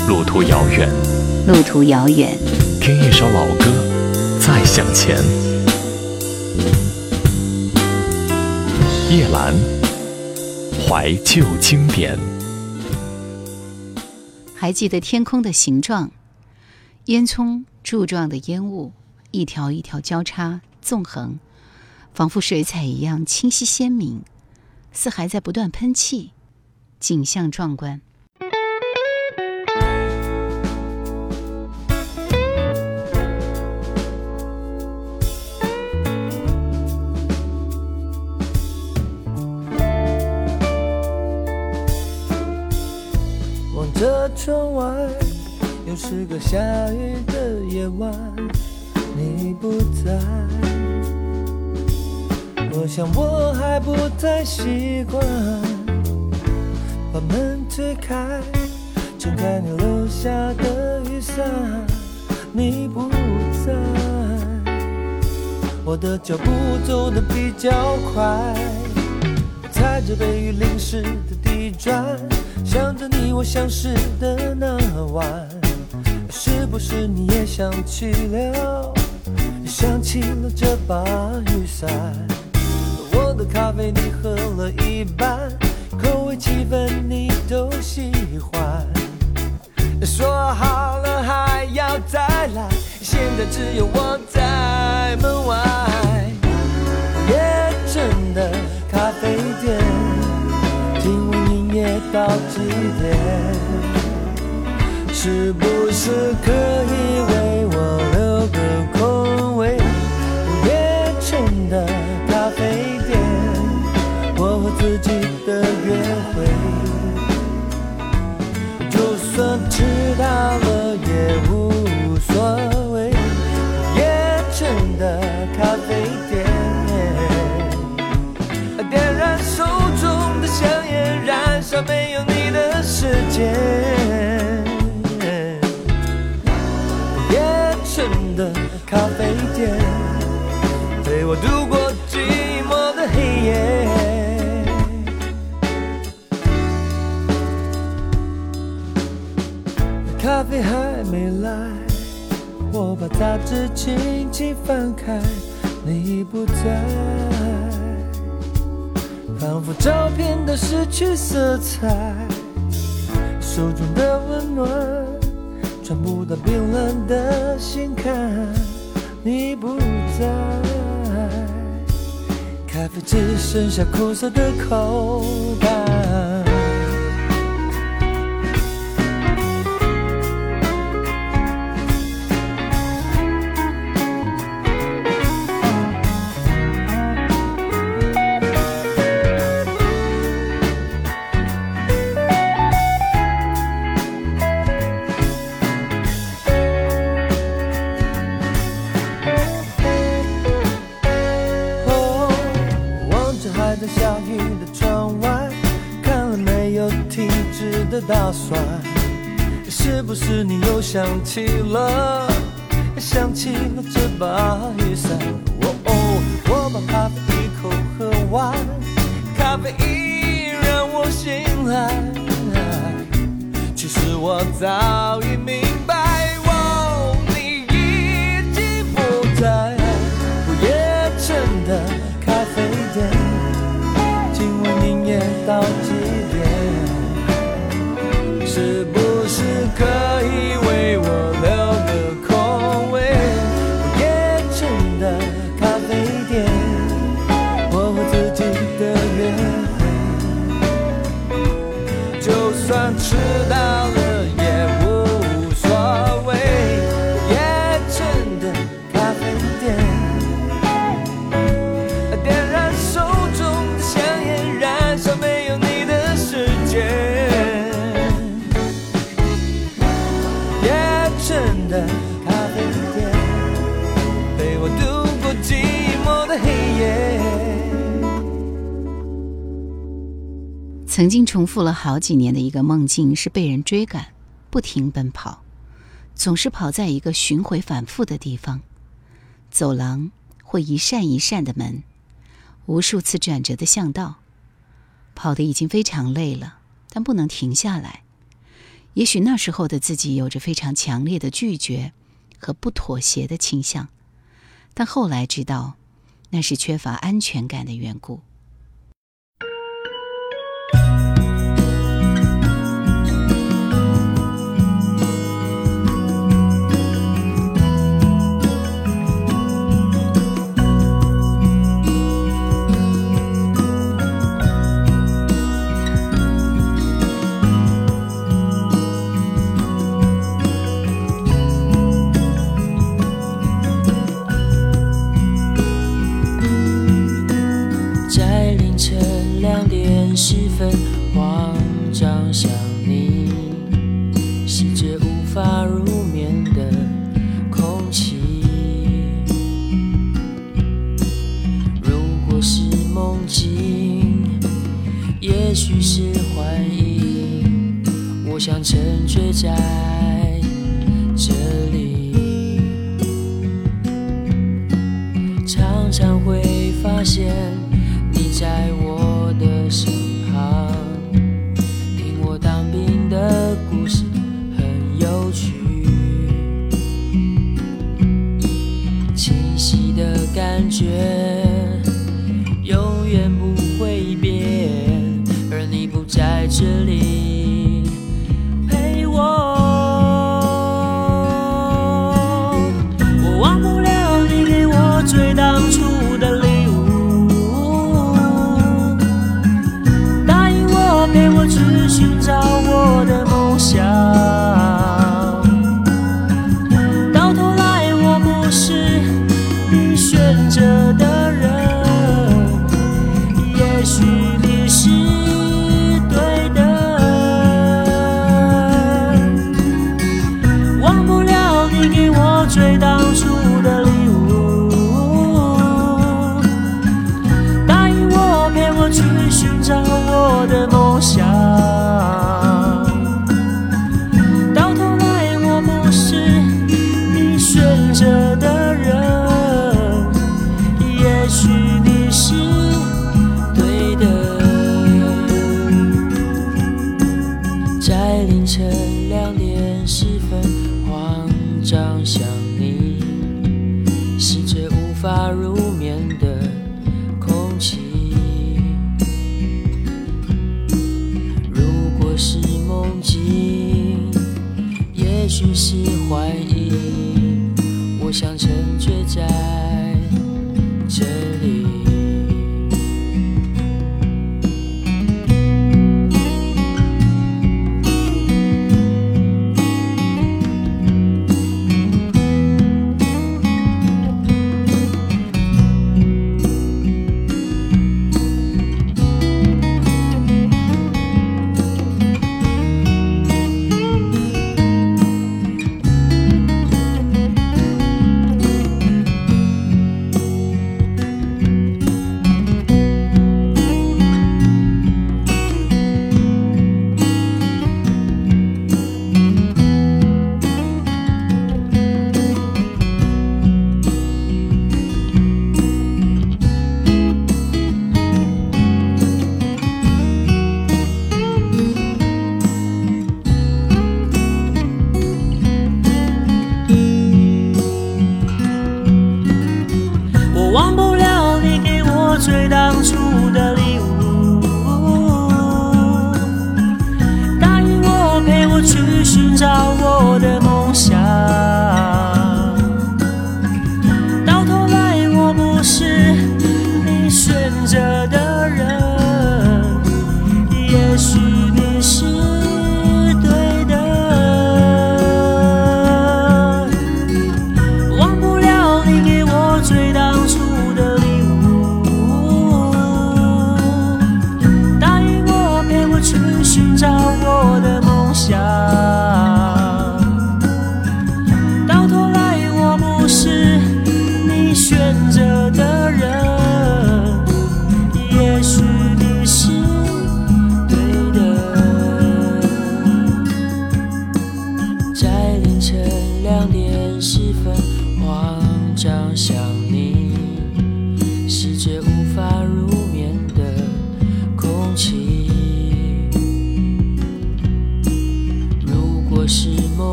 [0.00, 0.88] 路途遥远，
[1.46, 2.36] 路途遥远，
[2.80, 3.64] 听一首老歌，
[4.38, 5.16] 再向前。
[9.10, 9.54] 叶兰，
[10.86, 12.18] 怀旧经典。
[14.54, 16.10] 还记得天空的形状？
[17.06, 18.92] 烟囱柱状的烟雾，
[19.30, 21.38] 一条一条交叉纵横，
[22.12, 24.22] 仿佛水彩一样清晰鲜明，
[24.92, 26.32] 似还在不断喷气，
[27.00, 28.02] 景象壮观。
[44.34, 44.84] 窗外
[45.86, 46.58] 又是个下
[46.90, 48.12] 雨的夜晚，
[49.16, 50.18] 你不在，
[52.72, 55.24] 我想我还不太习惯。
[57.12, 58.40] 把门推开，
[59.18, 61.48] 撑开你留下的雨伞，
[62.52, 63.08] 你不
[63.64, 63.72] 在，
[65.84, 66.50] 我的脚步
[66.84, 67.70] 走得比较
[68.12, 68.54] 快，
[69.70, 72.18] 踩着被雨淋湿的地砖。
[72.62, 75.26] 想着你，我相识的那晚，
[76.30, 78.92] 是不是你也想起了？
[79.66, 81.02] 想起了这把
[81.52, 81.90] 雨伞。
[83.12, 85.50] 我的咖啡你喝了一半，
[85.90, 88.86] 口味气氛你都喜欢。
[90.02, 92.20] 说好了还要再
[92.54, 92.68] 来，
[93.00, 95.56] 现在只有我在门外。
[97.28, 98.50] 夜深的
[98.90, 100.23] 咖啡店。
[102.12, 102.54] 到几
[103.00, 103.04] 点？
[105.12, 106.10] 是不是
[106.44, 106.92] 可以
[107.30, 107.32] 为
[107.70, 107.76] 我
[108.12, 108.58] 留个
[108.92, 108.98] 空
[109.56, 109.62] 位？
[110.66, 110.68] 夜
[111.20, 111.30] 城
[111.70, 111.72] 的
[112.28, 112.60] 咖啡
[113.06, 113.10] 店，
[114.36, 115.08] 我和自己
[115.46, 115.48] 的
[115.86, 115.88] 约
[116.34, 116.34] 会。
[118.90, 119.74] 就算迟
[120.18, 120.66] 到了
[153.18, 153.96] 杂志轻
[154.32, 155.20] 轻翻开，
[155.84, 156.82] 你不在，
[159.38, 162.12] 仿佛照片都失去色彩。
[163.40, 164.68] 手中的温暖
[165.84, 168.12] 传不到冰冷的心坎，
[169.22, 169.78] 你不
[170.18, 170.28] 在，
[172.66, 175.24] 咖啡只剩下苦涩的口
[175.60, 175.93] 感。
[208.06, 208.60] 打算
[209.70, 212.28] 是不是你又想起了，
[212.98, 215.18] 想起了这把雨伞？
[215.60, 218.54] 我哦，我把咖啡一口喝完，
[219.36, 221.90] 咖啡因让我醒来。
[223.74, 225.36] 其实我早已
[280.94, 284.14] 曾经重复了好几年的一个梦境是被人追赶，
[284.48, 285.42] 不停奔跑，
[286.14, 288.60] 总是跑在一个巡回反复的地方，
[289.50, 290.12] 走廊
[290.44, 291.82] 或一扇一扇的门，
[292.66, 294.20] 无数次转折的巷道，
[295.16, 296.58] 跑得已经非常累了，
[296.90, 298.04] 但不能停下来，
[298.92, 301.92] 也许那时候的自己有着非常强烈的拒绝
[302.38, 303.88] 和不妥协的倾向，
[304.74, 305.74] 但后来知道，
[306.30, 308.20] 那是缺乏安全感的缘故。
[355.86, 356.00] 是
[356.34, 357.84] 幻影，
[358.26, 359.54] 我想沉醉在
[361.14, 361.34] 这
[361.70, 362.58] 里，
[365.46, 367.34] 常常会发现
[368.10, 369.92] 你在我的身
[370.32, 370.93] 旁。
[386.56, 387.33] 这里。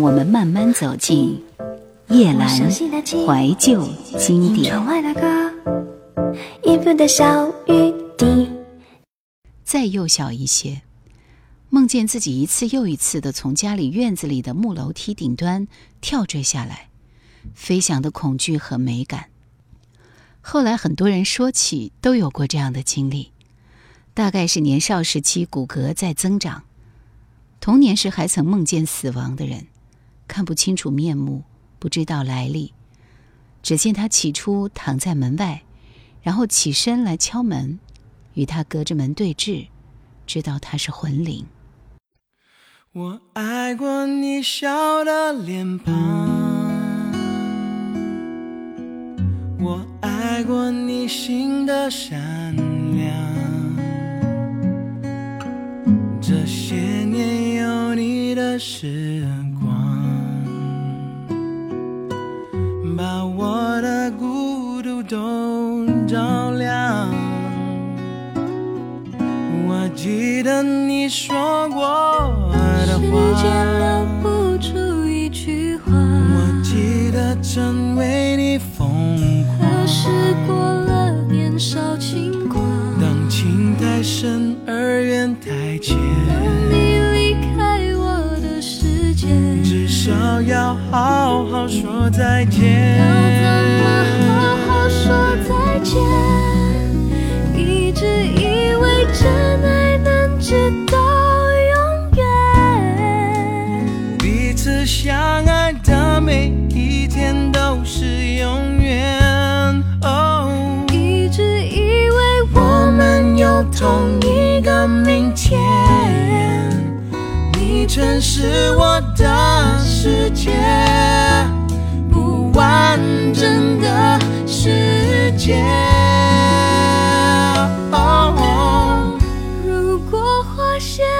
[0.00, 1.44] 让我们慢慢走进
[2.08, 3.86] 夜阑怀旧
[4.18, 4.74] 经典。
[9.62, 10.80] 再幼小一些，
[11.68, 15.68] 梦见自己一次又一次的从家里院子里的木楼梯顶端
[16.00, 16.88] 跳坠下来，
[17.54, 19.26] 飞翔的恐惧和美感。
[20.40, 23.32] 后来很多人说起都有过这样的经历，
[24.14, 26.62] 大概是年少时期骨骼在增长。
[27.60, 29.66] 童年时还曾梦见死亡的人，
[30.30, 31.42] 看不清楚面目，
[31.80, 32.72] 不知道来历，
[33.64, 35.64] 只见他起初躺在门外，
[36.22, 37.80] 然后起身来敲门，
[38.34, 39.66] 与他隔着门对峙，
[40.28, 41.44] 知道他是魂灵。
[42.92, 45.94] 我爱过你笑的脸庞，
[49.58, 52.54] 我爱过你心的善
[52.96, 53.10] 良。
[56.20, 59.26] 这些年有你的时
[70.62, 71.82] 你说过
[72.86, 73.44] 的话，时间
[73.78, 75.92] 留不住一句话。
[75.92, 79.58] 我记得曾为你疯狂。
[79.58, 80.08] 可是
[80.46, 82.62] 过了年少轻狂，
[83.00, 85.96] 当情太深而缘太浅，
[86.70, 89.28] 你离开我的世界，
[89.64, 92.98] 至少要好好说再见。
[92.98, 93.04] 要
[93.40, 93.44] 怎
[93.78, 93.88] 么
[94.26, 94.30] 好
[94.66, 95.04] 好说
[95.48, 95.96] 再见？
[97.56, 99.79] 一直以为真爱能
[100.50, 102.26] 直到永远。
[104.18, 105.16] 彼此相
[105.46, 108.04] 爱的每一天都是
[108.40, 109.16] 永远。
[110.02, 110.50] 哦，
[110.90, 115.60] 一直以为我我们有同一个明天，
[117.52, 120.50] 你曾是我的世界，
[122.10, 122.98] 不完
[123.32, 125.89] 整的世界。
[130.80, 131.19] 果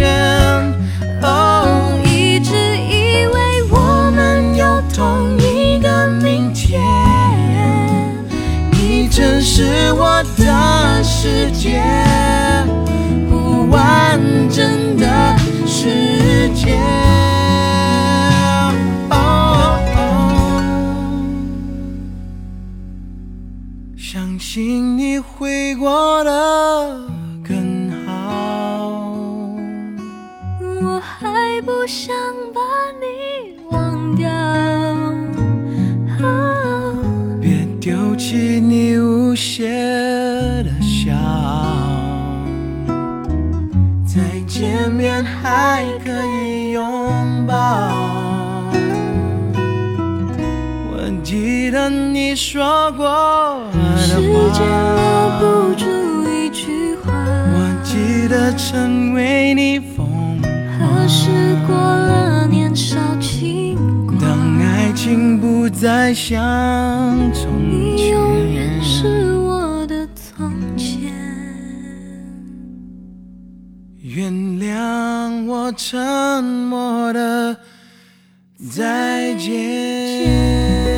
[9.61, 11.83] 是我的世界，
[13.29, 15.05] 不完整的
[15.67, 16.79] 世界。
[19.11, 19.77] 哦
[23.95, 26.30] 相信你会过的
[51.89, 53.05] 你说过
[53.97, 54.21] 时的
[54.51, 55.85] 间留话，不住
[56.29, 57.11] 一句话。
[57.53, 60.41] 我记得曾为你疯
[60.77, 61.29] 可是
[61.67, 63.75] 过了年少轻
[64.07, 66.37] 狂，当爱情不再像
[67.33, 68.81] 从前你永远。
[68.81, 71.11] 是我的从前。
[74.01, 77.55] 原谅我沉默的
[78.69, 80.91] 再见。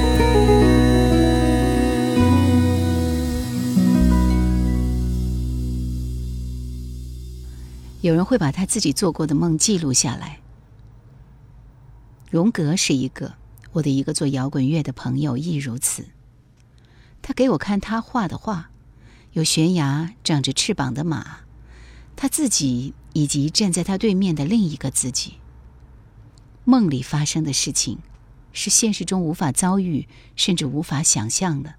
[8.03, 10.41] 有人会把他自己做过的梦记录下来。
[12.29, 13.35] 荣格是一个，
[13.71, 16.07] 我的一个做摇滚乐的朋友亦如此。
[17.21, 18.71] 他给我看他画的画，
[19.31, 21.45] 有悬崖、长着翅膀的马，
[22.17, 25.35] 他自己以及站在他对面的另一个自己。
[26.65, 27.99] 梦里发生的事情，
[28.51, 31.75] 是现实中无法遭遇，甚至无法想象的。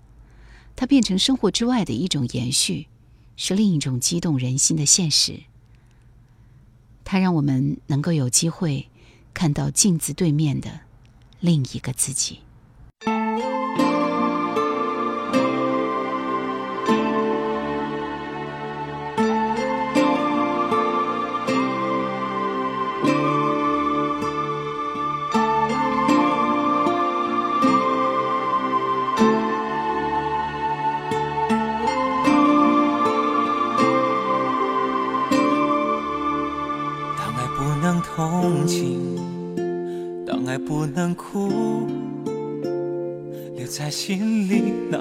[0.74, 2.88] 它变成生活之外的一种延续，
[3.36, 5.42] 是另一种激动人心的现实。
[7.04, 8.88] 它让我们能够有机会
[9.32, 10.80] 看到镜子对面的
[11.40, 12.40] 另一个自己。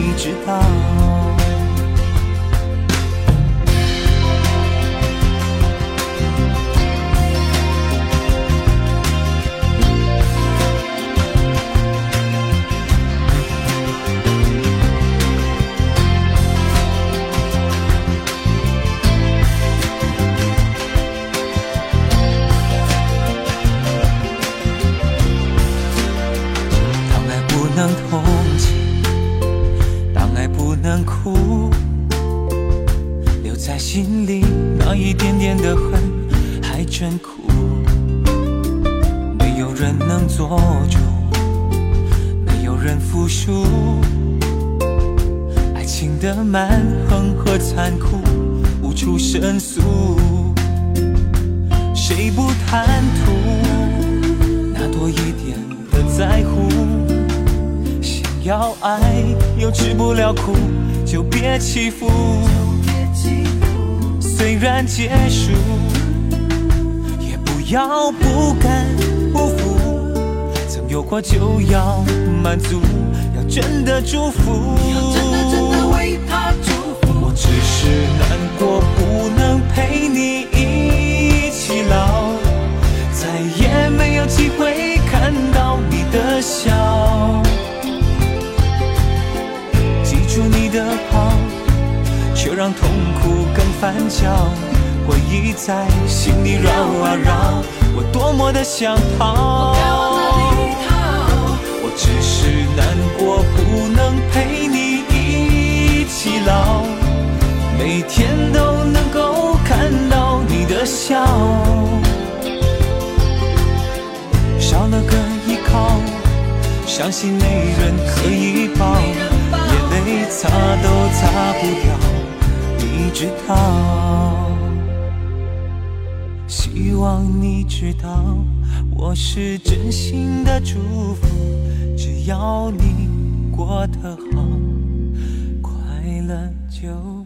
[0.00, 1.27] 你知道。
[46.20, 48.18] 的蛮横和残酷
[48.82, 49.80] 无处申诉，
[51.94, 53.32] 谁不贪图？
[54.74, 55.56] 那多一点
[55.92, 56.68] 的在乎。
[58.02, 59.00] 想要爱
[59.56, 60.54] 又吃不了苦，
[61.06, 62.10] 就别欺负。
[64.20, 65.52] 虽然结束，
[67.20, 68.86] 也不要不甘
[69.32, 69.78] 不服。
[70.68, 72.04] 曾有过就要
[72.42, 72.80] 满足，
[73.36, 74.76] 要真的祝福。
[78.60, 82.32] 我，不能陪你一起老。
[83.12, 86.70] 再也没有机会看到你的笑，
[90.04, 91.32] 记住你的好，
[92.34, 92.88] 却让痛
[93.20, 94.50] 苦更翻搅，
[95.06, 97.62] 回忆在心里绕啊绕，
[97.96, 100.17] 我多么的想逃。
[107.78, 111.24] 每天都能够看到你的笑。
[114.58, 116.00] 少了个依靠，
[116.84, 120.48] 相信没人可以抱，眼泪擦
[120.82, 121.88] 都擦不掉，
[122.78, 123.52] 你知道。
[126.48, 128.36] 希望你知道，
[128.90, 131.26] 我是真心的祝福，
[131.96, 133.08] 只要你
[133.56, 134.44] 过得好，
[135.62, 135.72] 快
[136.26, 136.34] 乐
[136.68, 137.17] 就好。